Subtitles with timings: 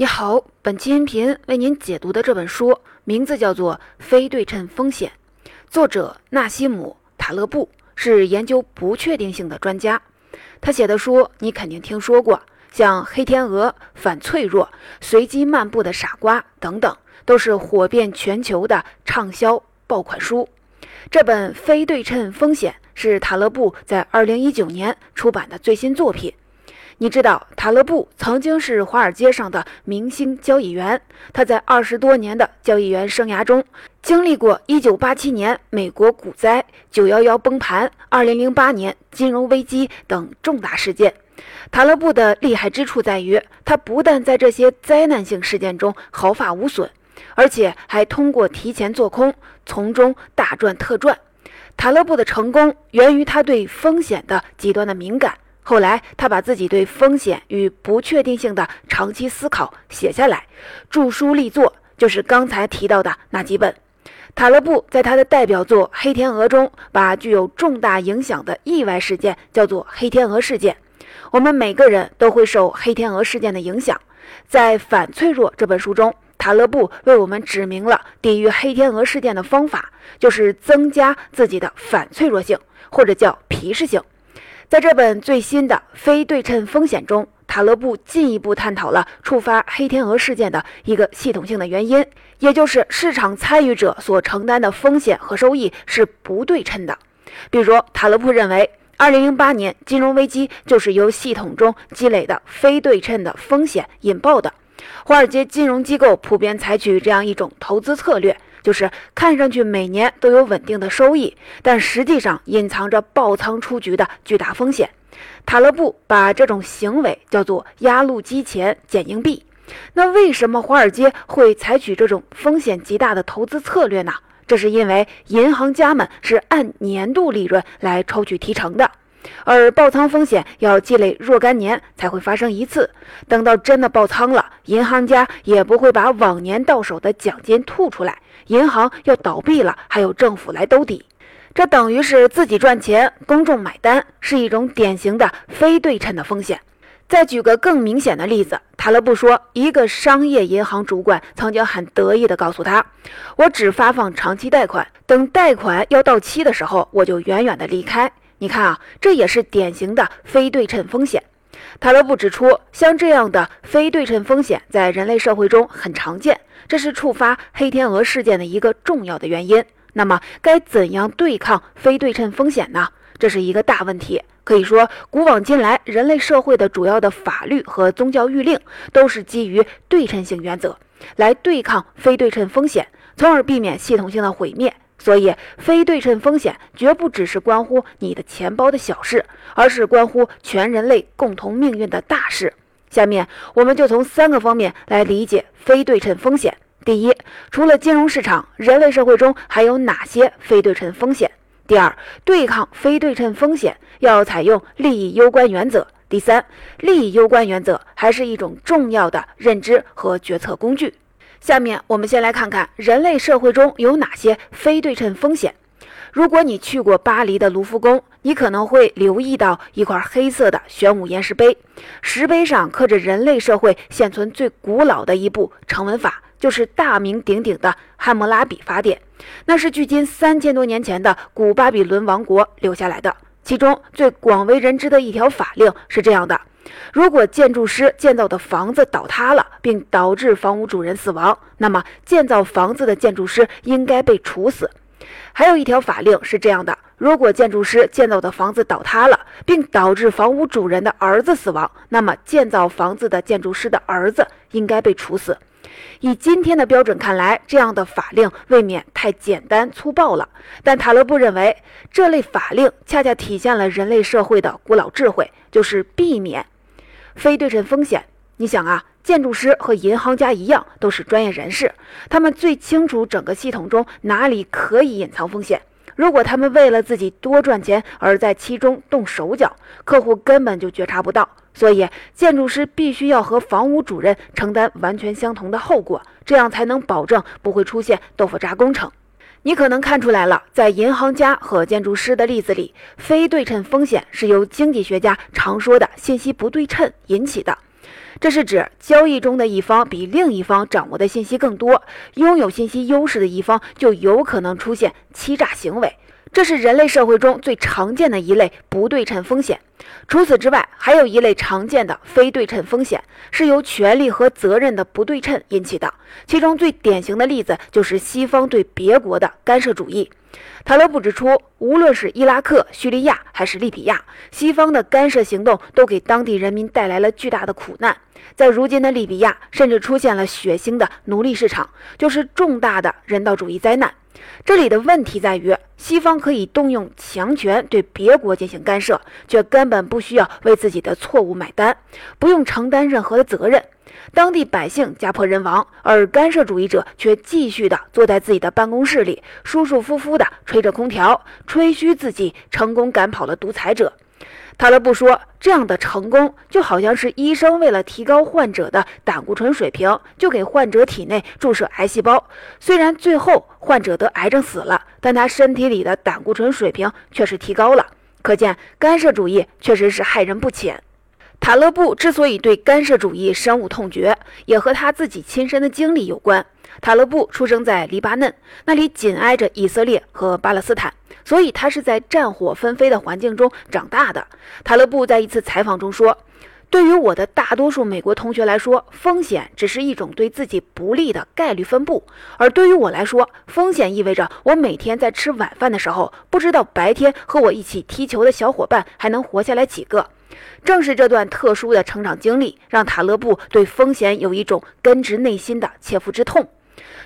[0.00, 5.12] 你好，本期音频为您解读的这本书名字叫做《非对称风险》，
[5.68, 10.00] 作者纳西姆·塔勒布是研究不确定性的专家。
[10.58, 12.40] 他写的书你肯定听说过，
[12.72, 14.64] 像《黑天鹅》《反脆弱》
[15.02, 16.96] 《随机漫步的傻瓜》等等，
[17.26, 20.48] 都是火遍全球的畅销爆款书。
[21.10, 26.32] 这本《非对称风险》是塔勒布在2019年出版的最新作品。
[27.02, 31.00] 你知道，塔勒布曾经是华尔街上的明星交易员。
[31.32, 33.64] 他在二十多年的交易员生涯中，
[34.02, 41.14] 经历过1987年美国股灾、911崩盘、2008年金融危机等重大事件。
[41.70, 46.90] 塔勒布的厉害之处在于，他不但在这些灾难性事件中毫发无损，
[47.34, 49.32] 而且还通过提前做空，
[49.64, 51.18] 从中大赚特赚。
[51.78, 55.32] 塔勒布的成功源于他对风险的极端的敏感。
[55.70, 60.44] 后来，他把自己对风险与不确定性的长期思考写下来，
[60.90, 63.72] 著书立作，就是刚才提到的那几本。
[64.34, 70.76] 塔勒布在他的代表作《黑天鹅》中，把具有重大影响的意外事件叫做“黑天鹅事件”。
[71.30, 74.00] 我们每个人都会受黑天鹅事件的影响。
[74.48, 82.58] 在《反脆弱》这本书中，塔勒布为我们指明了抵御黑天鹅事件的方法，就是增加自己的反脆弱性，
[82.90, 84.02] 或者叫皮实性。
[84.70, 92.06] 在这本最新的非对称风险中，塔勒布进一步探讨了触发黑天鹅事件的一个系统性的原因，
[92.38, 96.96] 也就是市场参与者所承担的风险和收益是不对称的。
[97.50, 104.54] 比如，塔勒布认为，2008年金融危机就是由系统中积累的非对称的风险引爆的。
[105.04, 108.38] 华尔街金融机构普遍采取这样一种投资策略。
[108.62, 114.88] 就是看上去每年都有稳定的收益，但实际上隐藏着爆仓出局的巨大风险。
[115.44, 119.44] 塔勒布把这种行为叫做“压路机前捡硬币”。
[119.94, 124.12] 那为什么华尔街会采取这种风险极大的投资策略呢？
[124.46, 128.90] 这是因为银行家们是按年度利润来抽取提成的。
[129.44, 132.90] 而爆仓风险要积累若干年才会发生一次，
[133.28, 138.18] 等到真的爆仓了，银行家也不会把往年到手的奖金吐出来，
[138.50, 141.06] 银行要倒闭了，还有政府来兜底，
[141.54, 146.60] 这等于是自己赚钱，公众买单，是一种典型的非对称的风险。
[147.08, 152.84] 再举个更明显的例子，塔勒布说，一个商业银行主管曾经很得意地告诉他
[153.38, 161.22] ：“我只发放长期贷款，等贷款要到期的时候，我就远远地离开。”你看啊，这也是典型的非对称风险。
[161.78, 166.40] 塔勒布指出，像这样的非对称风险在人类社会中很常见，
[166.70, 169.64] 这是触发黑天鹅事件的一个重要的原因。
[169.94, 172.88] 那么，该怎样对抗非对称风险呢？
[173.18, 174.22] 这是一个大问题。
[174.44, 178.56] 可以说，古往今来，人类社会的主要的法律和宗教谕令
[178.92, 180.78] 都是基于对称性原则
[181.16, 182.86] 来对抗非对称风险，
[183.16, 184.72] 从而避免系统性的毁灭。
[184.96, 189.24] 所以，非对称风险绝不只是关乎你的钱包的小事，
[189.56, 192.52] 而是关乎全人类共同命运的大事。
[192.90, 196.54] 下面，我们就从三个方面来理解非对称风险。
[196.84, 197.14] 第一，
[197.50, 201.30] 除了金融市场，人类社会中还有哪些非对称风险？
[201.66, 205.86] 第二，对抗非对称风险要采用利益攸关原则。
[206.08, 206.44] 第三，
[206.78, 210.92] 利益攸关原则还是一种重要的认知和决策工具。
[211.40, 215.54] 下面我们先来看看人类社会中有哪些非对称风险。
[216.12, 221.56] 如果你去过巴黎的卢浮宫，你可能会留意到一块黑色的玄武岩石碑，
[222.02, 228.98] 石碑上刻着人类社会现存最古老的一部成文法，就是大名鼎鼎的《汉谟拉比法典》，
[229.46, 233.14] 那是距今三千多年前的古巴比伦王国留下来的。
[233.42, 236.40] 其中最广为人知的一条法令是这样的。
[236.92, 244.70] 如果建筑师建造的房子倒塌了，并导致房屋主人死亡，那么建造房子的建筑师应该被处死。
[245.32, 255.38] 还有一条法令是这样的：如果建筑师建造的房子倒塌了，并导致房屋主人的儿子死亡，那么建造房子的建筑师的儿子应该被处死。
[256.00, 260.28] 以今天的标准看来，这样的法令未免太简单粗暴了。
[260.64, 261.56] 但塔勒布认为，
[261.90, 266.44] 这类法令恰恰体现了人类社会的古老智慧，就是避免
[267.14, 268.04] 非对称风险。
[268.40, 271.70] 你想啊，建筑师和银行家一样，都是专业人士，
[272.08, 275.60] 他们最清楚整个系统中哪里可以隐藏风险。
[275.94, 279.54] 如果他们为了自己多赚钱而在其中动手脚，
[279.84, 281.28] 客户根本就觉察不到。
[281.52, 288.90] 所以，建筑师必须要和房屋主人承担完全相同的后果，这样才能保证不会出现豆腐渣工程。
[289.42, 297.58] 你可能看出来了，在银行家和建筑师的例子里，非对称风险是由经济学家常说的信息不对称引起的。
[298.20, 301.82] 这是指交易中的一方比另一方掌握的信息更多，
[302.16, 305.96] 拥有信息优势的一方就有可能出现欺诈行为。
[306.30, 309.58] 这是人类社会中最常见的一类不对称风险。
[310.06, 315.92] 除此之外，还有一类常见的非对称风险，是由权力和责任的不对称引起的。
[316.26, 320.08] 其中最典型的例子就是西方对别国的干涉主义。
[320.64, 327.96] 塔勒布指出，无论是伊拉克、叙利亚还是利比亚，西方的干涉行动都给当地人民带来了巨大的苦难。
[328.36, 331.68] 在如今的利比亚，甚至出现了血腥的奴隶市场，
[331.98, 333.92] 就是重大的人道主义灾难。
[334.44, 341.76] 这里的问题在于，西方可以动用强权对别国进行干涉，却根本不需要为自己的错误买单，
[342.18, 343.62] 不用承担任何的责任。
[344.12, 353.92] 当地百姓家破人亡，而干涉主义者却继续的坐在自己的办公室里，舒舒服服的吹着空调，吹嘘自己成功赶跑了独裁者。
[354.58, 362.22] 他都不说：“这样的成功就好像是医生为了提高患者的胆固醇水平，就给患者体内注射癌细胞。
[362.58, 367.86] 虽然最后患者得癌症死了，但他身体里的胆固醇水平却是提高了。
[368.22, 370.82] 可见，干涉主义确实是害人不浅。”
[371.40, 376.44] 塔勒布之所以对干涉主义深恶痛绝，也和他自己亲身的经历有关。
[376.80, 378.32] 塔勒布出生在黎巴嫩，
[378.66, 380.92] 那里紧挨着以色列和巴勒斯坦。
[381.24, 384.26] 所以他是在战火纷飞的环境中长大的。
[384.64, 386.16] 塔勒布在一次采访中说
[386.70, 392.02] ：“对于我的大多数美国同学来说，风险只是一种对自己不利的概率分布；
[392.36, 400.10] 而对于我来说，风险意味着我每天在吃晚饭的时候，不知道白天和我一起踢球的小伙伴还能活下来几个。”
[400.64, 406.48] 正是这段特殊的成长经历，让塔勒布对风险有一种根植内心的切肤之痛。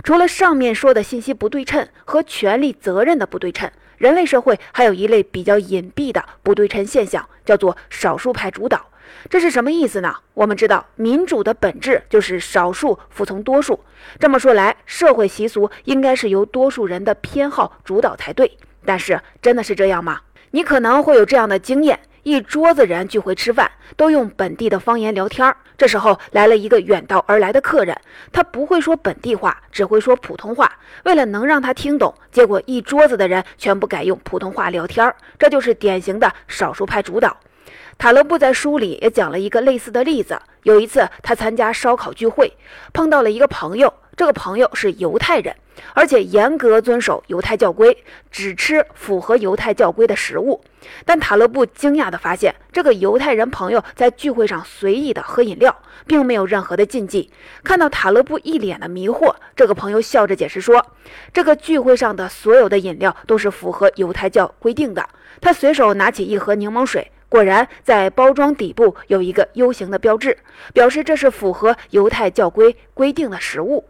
[0.02, 3.70] 除了上面说的信息不对称和权力责任的不对称。
[3.96, 8.86] 人类社会还有一类比较隐蔽的不对称现象，叫做少数派主导。
[9.30, 10.14] 这是什么意思呢？
[10.34, 13.78] 我们知道，民主的本质就是少数服从多数。
[14.18, 18.58] 这么说来，社会习俗应该是由多数人的偏好主导才对。
[18.84, 20.20] 但是，真的是这样吗？
[20.50, 22.00] 你可能会有这样的经验。
[22.24, 25.54] 一桌子人聚会吃饭，都用本地的方言聊天儿。
[25.76, 27.94] 这时候来了一个远道而来的客人，
[28.32, 30.72] 他不会说本地话，只会说普通话。
[31.04, 35.14] 为了能让他听懂，结果一桌子的人全部改用普通话聊天儿。
[35.38, 37.36] 这就是典型的少数派主导。
[37.98, 40.40] 塔勒布在书里也讲了一个类似的例子。
[40.62, 42.50] 有一次，他参加烧烤聚会，
[42.94, 43.92] 碰到了一个朋友。
[44.16, 45.54] 这个朋友是犹太人，
[45.92, 47.96] 而且严格遵守犹太教规，
[48.30, 50.62] 只吃符合犹太教规的食物。
[51.04, 55.74] 但塔勒布惊讶地发现，这个犹太人朋友在聚会上随意的喝饮料，
[56.06, 57.30] 并没有任何的禁忌。
[57.64, 60.84] 看到塔勒布一脸的迷惑，这个朋友笑着解释说
[61.32, 65.08] ：“这个聚会上的所有的饮料都是符合犹太教规定的。”
[65.40, 70.38] 他随手拿起一盒柠檬水，果然在包装底部有一个 U 型的标志，
[70.72, 73.84] 表示这是符合犹太教规规定的食物。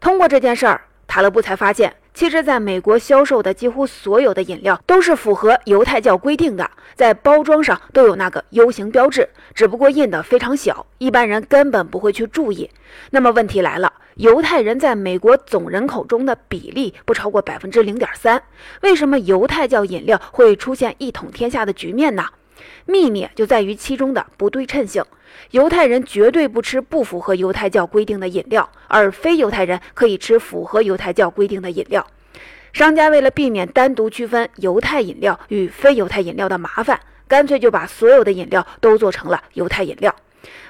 [0.00, 12.70] 通过这件事儿，塔勒布才发现，其实在美国销售的几乎所有的饮料都是符合犹太教规定的，在包装上都有那个 U 型标志，只不过印的非常小，一般人根本不会去注意。
[13.10, 18.42] 那么问题来了，犹太人在美国总人口中的比例不超过百分之零点三，
[18.80, 22.24] 为什么犹太教饮料会出现一统天下的局面呢？
[22.86, 25.04] 秘密就在于其中的不对称性。
[25.50, 32.06] 犹太人绝对不吃不符合犹太教规定的饮料，而非犹太人可以吃符合犹太教规定的饮料。
[32.72, 40.14] 商家为了避免单独区分犹太饮料与非犹太饮料的麻烦，干脆就把所有的饮料都做成了犹太饮料。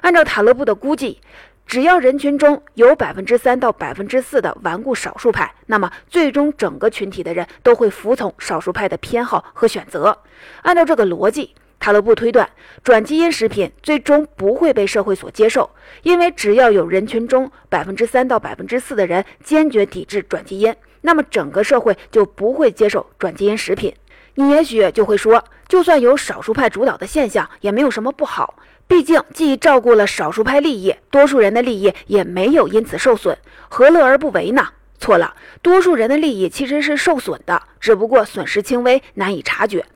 [0.01, 1.21] 按照塔勒布的估计，
[1.67, 10.19] 只要人群中有百分之三到百分之四的顽固少数派，那么最终整个群体的人都会服从少数派的偏好和选择。
[10.63, 11.55] 按照这个逻辑。
[11.81, 12.49] 塔勒布推断，
[12.85, 15.71] 转基因食品最终不会被社会所接受，
[16.03, 23.93] 因为只要有人群中百分之三到百分之四的人坚决抵制转基因，那么整个社会就不会接受转基因食品。
[24.35, 28.57] 你也许就会说，就算有少数派主导的现象，也没有什么不好，
[28.87, 33.37] 毕竟既照顾了少数派利益，多数人的利益也没有因此受损，
[33.71, 34.69] 何乐而不为呢？
[34.99, 39.87] 错了，多数人的利益其实是受损的，只不过损失轻微，难以察觉。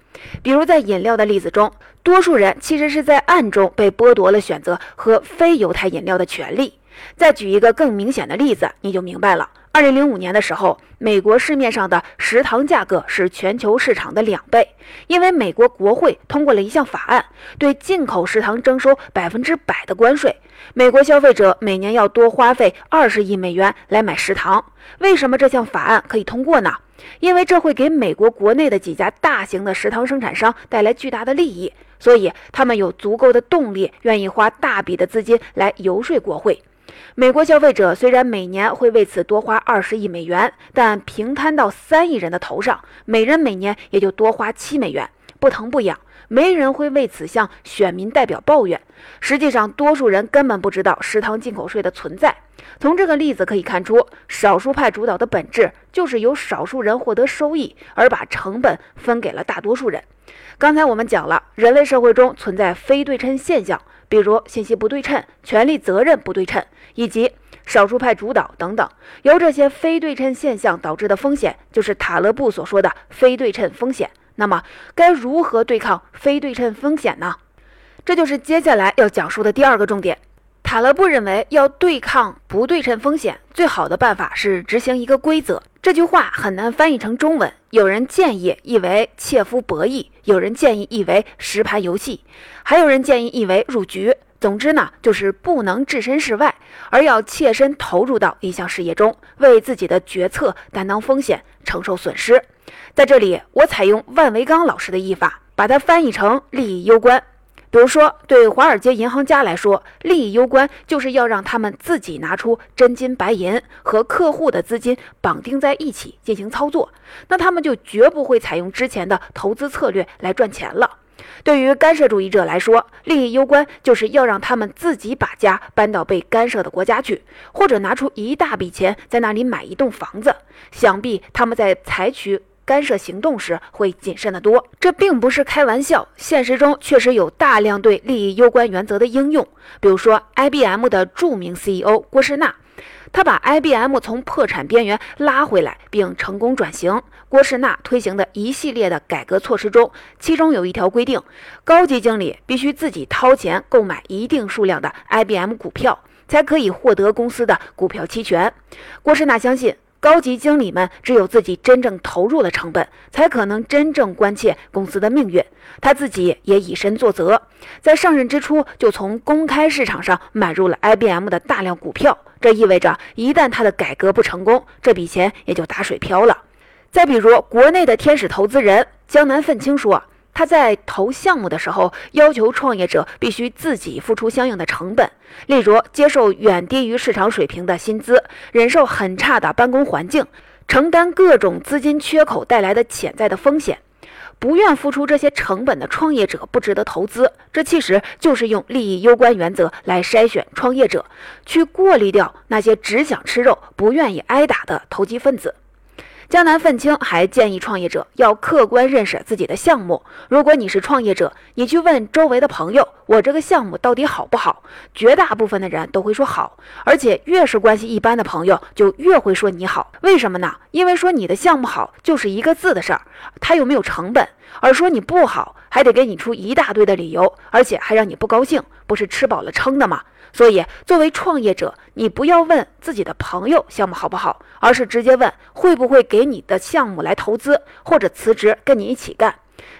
[0.42, 6.78] 比如在饮料的例子中，多数人其实是在暗中被剥夺了选择喝非犹太饮料的权利。
[7.16, 9.50] 再举一个更明显的例子，你就明白了。
[9.72, 14.68] 二零零五年的时候，美国市面上的食糖价格是全球市场的两倍，
[15.08, 17.24] 因为美国国会通过了一项法案，
[17.58, 20.36] 对进口食糖征收百分之百的关税。
[20.74, 24.64] 美国消费者每年要多花费二十亿美元来买食糖。
[24.98, 26.72] 为什么这项法案可以通过呢？
[27.20, 31.72] 因为这会给美国国内的几家大型的食堂生产商带来巨大的利益。
[31.98, 36.62] 所以他们有足够的动力，愿意花大笔的资金来游说国会。
[37.14, 45.08] 美国消费者虽然每年会为此多花二十亿美元，但平摊到三亿人的头上，每人每年也就多花七美元，
[45.40, 45.98] 不疼不痒。
[46.28, 48.80] 没人会为此向选民代表抱怨。
[49.20, 52.34] 实际上，多数人根本不知道食堂进口税的存在。
[52.80, 60.02] 从这个例子可以看出，少数派主导的本质就是由少数人获得收益，而把成本分给了大多数人。
[60.58, 67.32] 刚才我们讲了，人类社会中存在非对称现象，比如信息不对称、权力责任不对称，以及
[67.66, 68.88] 少数派主导等等。
[69.22, 74.10] 由这些非对称现象导致的风险，就是塔勒布所说的非对称风险。
[74.36, 74.62] 那么，
[74.94, 77.36] 该如何对抗非对称风险呢？
[78.04, 80.18] 这就是接下来要讲述的第二个重点。
[80.74, 85.62] 塔勒布认为，要对抗不对称风险，最好的办法是执行一个规则。
[85.80, 92.24] 这句话很难翻译成中文，有人建议译为切夫博弈，有人建议译为实盘游戏，
[92.64, 94.16] 还有人建议译为入局。
[94.40, 96.52] 总之呢，就是不能置身事外，
[96.90, 102.42] 而要切身投入到一项事业中，为自己的决策担当风险，承受损失。
[102.94, 107.22] 在这里，我采用万维刚老师的译法，把它翻译成利益攸关。
[107.74, 116.88] 比如说，对华尔街银行家来说，利益攸关就是要让他们自己拿出真金白银和客户的资金绑定在一起进行操作，
[117.26, 120.88] 那他们就绝不会采用之前的投资策略来赚钱了。
[121.42, 130.32] 对于干涉主义者来说，利益攸关就是要让他们自己把家搬到被干涉的国家去，或者拿出一大笔钱在那里买一栋房子。
[130.70, 132.40] 想必他们在采取。
[132.64, 136.08] 干涉行动时会谨慎得多，这并不是开玩笑。
[136.16, 139.46] 现实中确实有大量对利益攸关原则的应用。
[139.80, 142.54] 比如说，IBM 的著名 CEO 郭士纳，
[143.12, 147.02] 他把 IBM 从破产边缘拉回来，并成功转型。
[147.28, 151.20] 郭士纳推行的一系列的改革措施中，其中有一条规定，
[151.64, 158.52] 高级经理必须自己掏钱购买一定数量的 IBM 股票，才可以获得公司的股票期权。
[159.02, 159.74] 郭士纳相信。
[160.04, 165.42] 高级经理们只有自己真正投入了成本，才可能真正关切公司的命运。
[165.80, 167.40] 他自己也以身作则，
[167.80, 172.18] 在上任之初就从公开市场上买入了 IBM 的大量股票。
[172.38, 176.36] 这意味着，一旦他的改革不成功，这笔钱也就打水漂了。
[176.90, 180.02] 再比如，国内的天使投资人江南愤青说。
[180.34, 185.08] 他在投项目的时候，要求创业者必须自己付出相应的成本，
[185.46, 188.22] 例如接受远低于市场水平的薪资，
[188.52, 190.26] 忍受很差的办公环境，
[190.66, 193.78] 承担各种资金缺口带来的潜在的风险。
[194.40, 197.32] 不愿付出这些成本的创业者不值得投资。
[197.52, 201.06] 这其实就是用利益攸关原则来筛选创业者，
[201.46, 205.54] 去过滤掉那些只想吃肉、不愿意挨打的投机分子。
[206.34, 210.02] 江南愤青还建议创业者要客观认识自己的项目。
[210.28, 214.62] 如果你是创业者，你去问周围的朋友：“我这个项目到底好不好？”
[214.94, 219.92] 绝大部分的人都会说好，而且越是关系一般的朋友，就越会说你好。
[220.02, 220.54] 为什么呢？
[220.70, 223.02] 因为说你的项目好就是一个字的事儿，
[223.40, 224.24] 它又没有成本；
[224.60, 230.02] 而说你不好，还得给你出一大堆的理由，而且还让你不高兴，不是吃饱了撑的吗？
[230.32, 239.32] 所以，作为创业者，你不要问自己的朋友项目好不好，而是直接问会不会给你的项目来投资，或者辞职跟你一起干。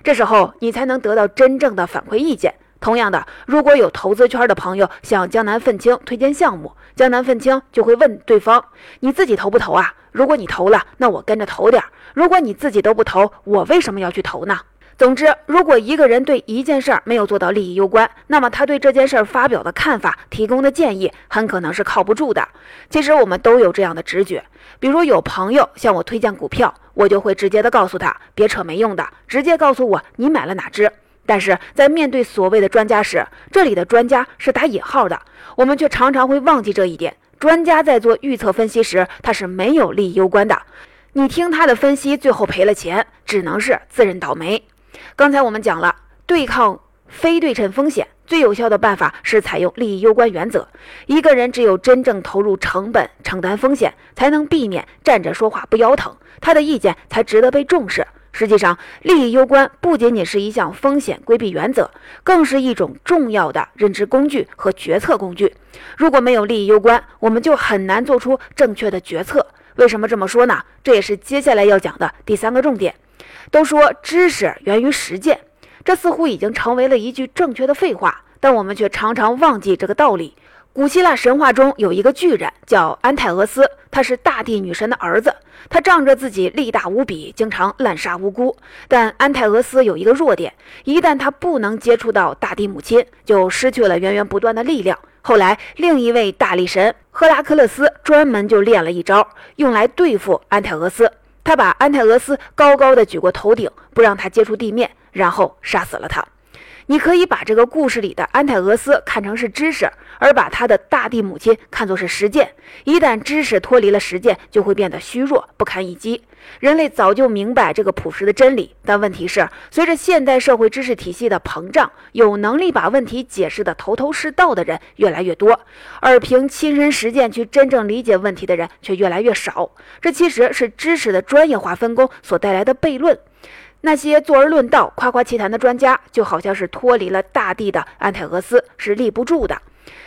[0.05, 2.55] 这时候，你才能得到真正的反馈意见。
[2.85, 8.63] 同样的，如果有投资圈的朋友向江南愤青推荐项目，江南愤青就会问对方
[9.01, 9.95] ：“你自己投不投啊？
[10.13, 14.61] 如果你投了，那我跟着投点；如果你自己都不投，我为什么要去投呢？”
[14.99, 22.47] 总之，如果一个人对一件事儿没有做到利益攸关，那么他对这件事儿发表的看法、提供的建议很可能是靠不住的。
[22.91, 24.45] 其实我们都有这样的直觉，
[24.79, 30.93] 比如有朋友向我推荐股票，我就会直接的告诉他别扯没用的，直接告诉我你买了哪只。
[31.27, 35.21] 但是在面对所谓的专家时，这里的专家是打引号的，
[35.57, 37.17] 我们却常常会忘记这一点。
[37.39, 40.63] 专家在做预测分析时，他是没有利益攸关的。
[41.13, 44.65] 你听他的分析，最后赔了钱，只能是自认倒霉。
[45.15, 45.95] 刚才我们讲了，
[46.27, 50.69] 对抗非对称风险最有效的办法是采用利益攸关原则。
[51.07, 58.07] 一个人只有真正投入成本、承担风险，才能避免站着说话不腰疼，他的意见才值得被重视。
[58.37, 61.89] 实际上，利益攸关不仅仅是一项风险规避原则，
[62.25, 65.55] 更是一种重要的认知工具和决策工具。
[65.97, 69.47] 如果没有利益攸关，我们就很难做出正确的决策。
[69.77, 70.61] 为什么这么说呢？
[70.83, 72.93] 这也是接下来要讲的第三个重点。
[73.53, 75.39] 都说知识源于实践，
[75.85, 80.35] 这似乎已经成为了一句正确的废话，但我们却常常忘记这个道理。
[80.75, 85.33] 古希腊神话中有一个巨人叫安泰俄斯，他是大地女神的儿子。
[85.71, 88.57] 他仗着自己力大无比，经常滥杀无辜。
[88.89, 90.53] 但安泰俄斯有一个弱点，
[90.83, 94.99] 一旦他不能接触到大地母亲，就失去了源源不断的力量。
[95.23, 101.09] 后来，另一位大力神赫拉克勒斯专门就练了一招，用来对付安泰俄斯。
[101.45, 106.27] 他把安泰俄斯高高的举过头顶，不让他接触地面，然后杀死了他。
[106.87, 112.53] 你可以把这个故事里的安泰俄斯看成是知识，而把他的大地母亲看作是实践。
[112.85, 116.23] 一旦知识脱离了实践，就会变得虚弱不堪一击。
[116.61, 125.59] 人类早就明白这个朴实的真理，但问题是，随着现代社会知识体系的膨胀，有能力把问题解释得头头是道的人越来越多，
[126.01, 129.71] 而凭亲身实践去真正理解问题的人却越来越少。
[130.03, 133.19] 这其实是知识的专业化分工所带来的悖论。
[133.85, 139.61] 那些坐而论道、夸夸其谈的专家，就好像是脱离了大地的安泰俄斯，是立不住的。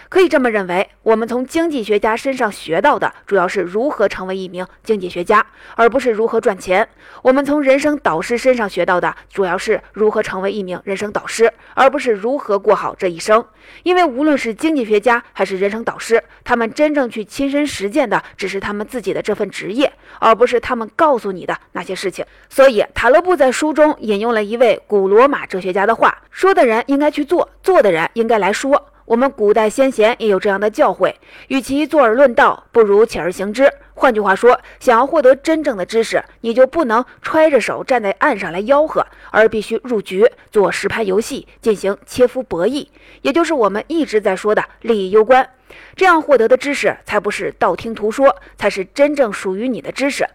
[0.10, 5.46] 可以这么认为，我们从经济学家身上学到的，主要是如何成为一名经济学家，
[5.76, 6.86] 而不是如何赚钱；
[7.22, 13.44] 我们从人生导师身上学到的，主要是如何成为一名人生导师，而不是如何过好这一生。
[13.84, 22.26] 因为无论是经济学家还是人生导师，他们真正去亲身实践的，只是他们自己的这份职业，而不是他们告诉你的那些事情。
[22.50, 31.14] 所以，塔勒布在书中引用了一位古罗马哲学家的话：“说的人应该去做，做的人应该来说。”我们古代先贤也有这样的教诲：
[31.48, 33.72] 与其坐而论道，不如起而行之。
[33.94, 42.86] 换句话说，想要获得真正的知识，你就不能揣着手站在岸上来吆喝，而必须入局做实盘游戏，进行切肤博弈，
[43.22, 45.50] 也就是我们一直在说的利益攸关。
[45.96, 50.28] 这样获得的知识，才不是道听途说，才是真正属于你的知识。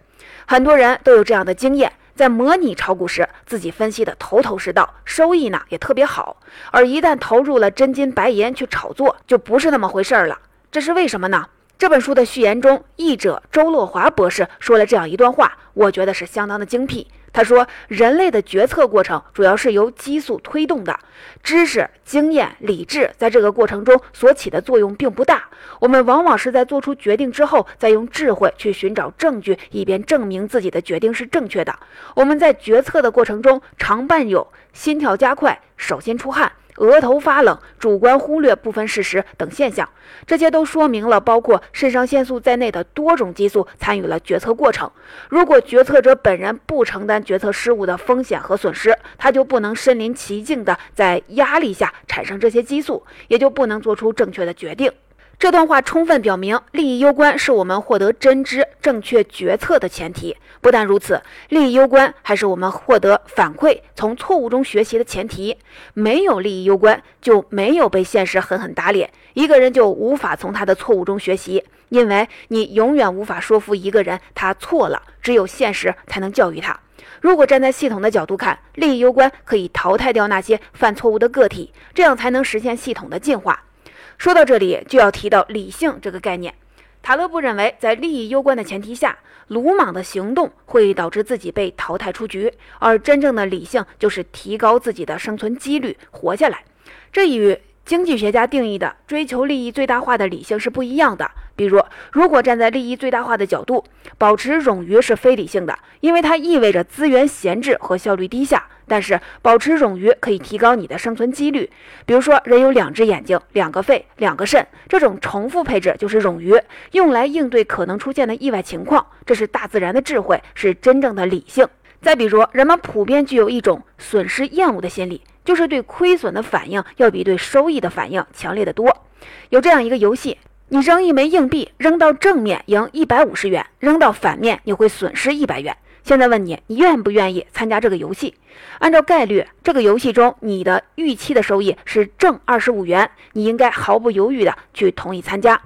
[0.47, 1.93] 很多人都有这样的经验。
[2.15, 6.37] 在模拟炒股时，自己分析的头头是道，收益呢也特别好。
[6.71, 10.39] 而一旦投入了真金白银去炒作，就不是那么回事儿了。
[10.71, 11.47] 这是为什么呢？
[11.79, 17.09] 这本书的序言中，译者周洛华博士说了这样一段话，我觉得是相当的精辟。
[17.33, 20.99] 他说：“人类的决策过程主要是由激素推动的，
[21.43, 25.49] 知识、经验、理智在这个过程中所起的作用并不大。
[25.81, 31.75] 我们往往是在做出决定之后，再用智慧去寻找证据，以便证明自己的决定是正确的。
[32.15, 39.89] 我们在决策的过程中，常伴有心跳加快、手心出汗。”额头发冷、主观忽略部分事实等现象，
[40.27, 44.91] 这些都说明了包括肾上腺素在内的多种激素参与了决策过程。
[45.29, 54.91] 如果决策者本人不承担决策失误的风险和损失，他就不能身临其境地在压力下产生这些激素，也就不能做出正确的决定。
[55.43, 60.37] 这段话充分表明，利益攸关是我们获得真知、正确决策的前提。
[60.61, 65.57] 不但如此，利益攸关还是我们获得反馈、从错误中学习的前提。
[65.95, 76.79] 没有利益攸关，就没有被现实狠狠打脸，一个人就无法从他的错误中学习，因为你永远无法说服一个人他错了，只有现实才能教育他。
[77.21, 83.65] 如果站在系统的角度看，利益攸关可以淘汰掉那些犯错误的个体，这样才能实现系统的进化。
[84.23, 86.55] 说到这里，就要提到理性这个概念。
[87.03, 96.63] 塔勒布认为，在利益攸关的前提下，鲁莽的行动会导致自己被淘汰出局，而真正的理性就是提高自己的生存几率，活下来。
[97.11, 101.29] 这与经济学家定义的追求利益最大化的理性是不一样的。
[101.57, 101.83] 比如，
[102.13, 103.85] 如果站在利益最大化的角度，
[104.19, 108.69] 保持冗余是非理性的，因为它意味着资源闲置和效率低下。
[108.93, 111.71] 但是，保持冗余可以提高你的生存几率。
[112.05, 119.07] 比如说，人有两只眼睛、两个肺、两个肾，这种重复配置就是冗余，用来应对可能出现的意外情况。
[119.25, 121.67] 这是大自然的智慧，是真正的理性。
[122.03, 128.95] 再比如，人们普遍具有一种损失厌恶的心理，就是对亏损的反应要比对收益的反应强烈的多。
[129.49, 130.37] 有这样一个游戏。
[130.69, 135.77] 你扔一枚硬币，扔到正面赢一百五十元，扔到反面你会损失一百元。
[136.05, 138.35] 现在问你，你愿不愿意参加这个游戏？
[138.81, 145.63] 按照概率，这个游戏中你的预期的收益是正二十五元，你应该毫不犹豫的去同意参加。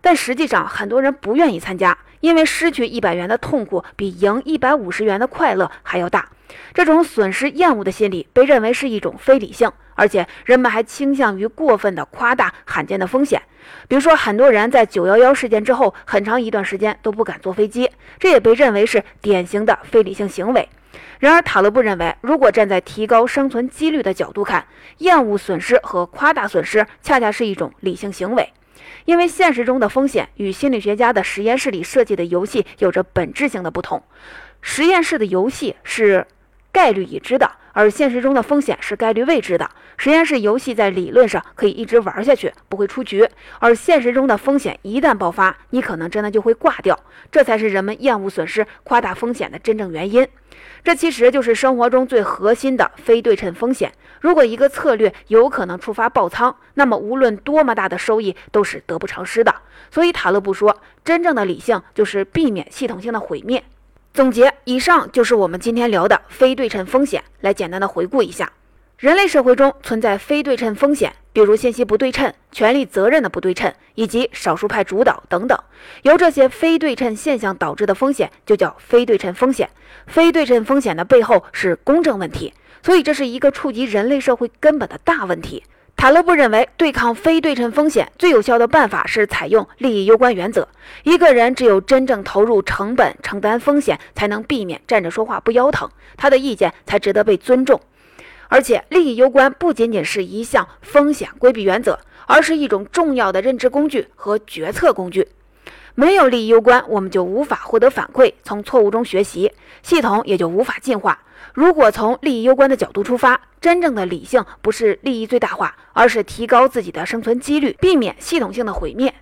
[0.00, 6.28] 但实际上，很多人不愿意参加，因为失去一百元的痛苦比赢一百五十元的快乐还要大。
[6.74, 13.40] 这种损失厌恶的心理被认为是一种非理性，而且人们还倾向于过分的夸大罕见的风险。
[13.88, 20.68] 比如说，很多人在九幺幺事件之后很长一段时间都不敢坐飞机，这也被认为是典型的非理性行为。
[21.18, 24.66] 然而，塔勒布认为，如果站在提高生存几率的角度看，
[24.98, 28.52] 厌恶损失和夸大损失恰恰是一种理性行为，
[29.04, 34.02] 因为现实中的风险与心理学家的实验室里设计的游戏有着本质性的不同。
[34.60, 36.26] 实验室的游戏是。
[36.76, 39.70] 概率已知的，而现实中的风险是概率未知的。
[39.96, 43.26] 实验室游戏在理论上可以一直玩下去，不会出局，
[43.60, 47.00] 而现实中的风险一旦爆发，你可能真的就会挂掉。
[47.32, 50.28] 这才是人们厌恶损失、夸大风险的真正原因。
[50.84, 53.90] 这其实就是生活中最核心的非对称风险。
[54.20, 59.54] 如果一个策略有可能触发爆仓，那么无论多么大的收益都是得不偿失的。
[59.90, 63.64] 所以塔勒布说，真正的理性就是避免系统性的毁灭。
[64.16, 67.22] 总结，以上就是我们今天聊的非对称风险。
[67.42, 68.50] 来简单的回顾一下，
[68.96, 75.58] 人类社会中存在非对称风险，比如信息不对称、权力责任的不对称，以及少数派主导等等。
[76.00, 79.68] 由这些非对称现象导致的风险就叫非对称风险。
[80.06, 85.62] 非对称风险的背后是公正问题，所以这是一个触及人类社会根本的大问题。
[85.96, 90.68] 塔勒布认为，对抗非对称风险最有效的办法是采用利益攸关原则。
[91.04, 97.80] 一个人只有真正投入成本、承担风险，才能避免站着说话不腰疼，他的意见才值得被尊重。
[98.48, 105.26] 而且，利益攸关不仅仅是一项风险规避原则，而是一种重要的认知工具和决策工具。
[105.94, 109.50] 没有利益攸关，我们就无法获得反馈，从错误中学习，
[109.82, 111.18] 系统也就无法进化。
[111.56, 119.14] 如果从利益攸关的角度出发，真正的理性不是利益最大化，而是提高自己的生存几率，避免系统性的毁灭。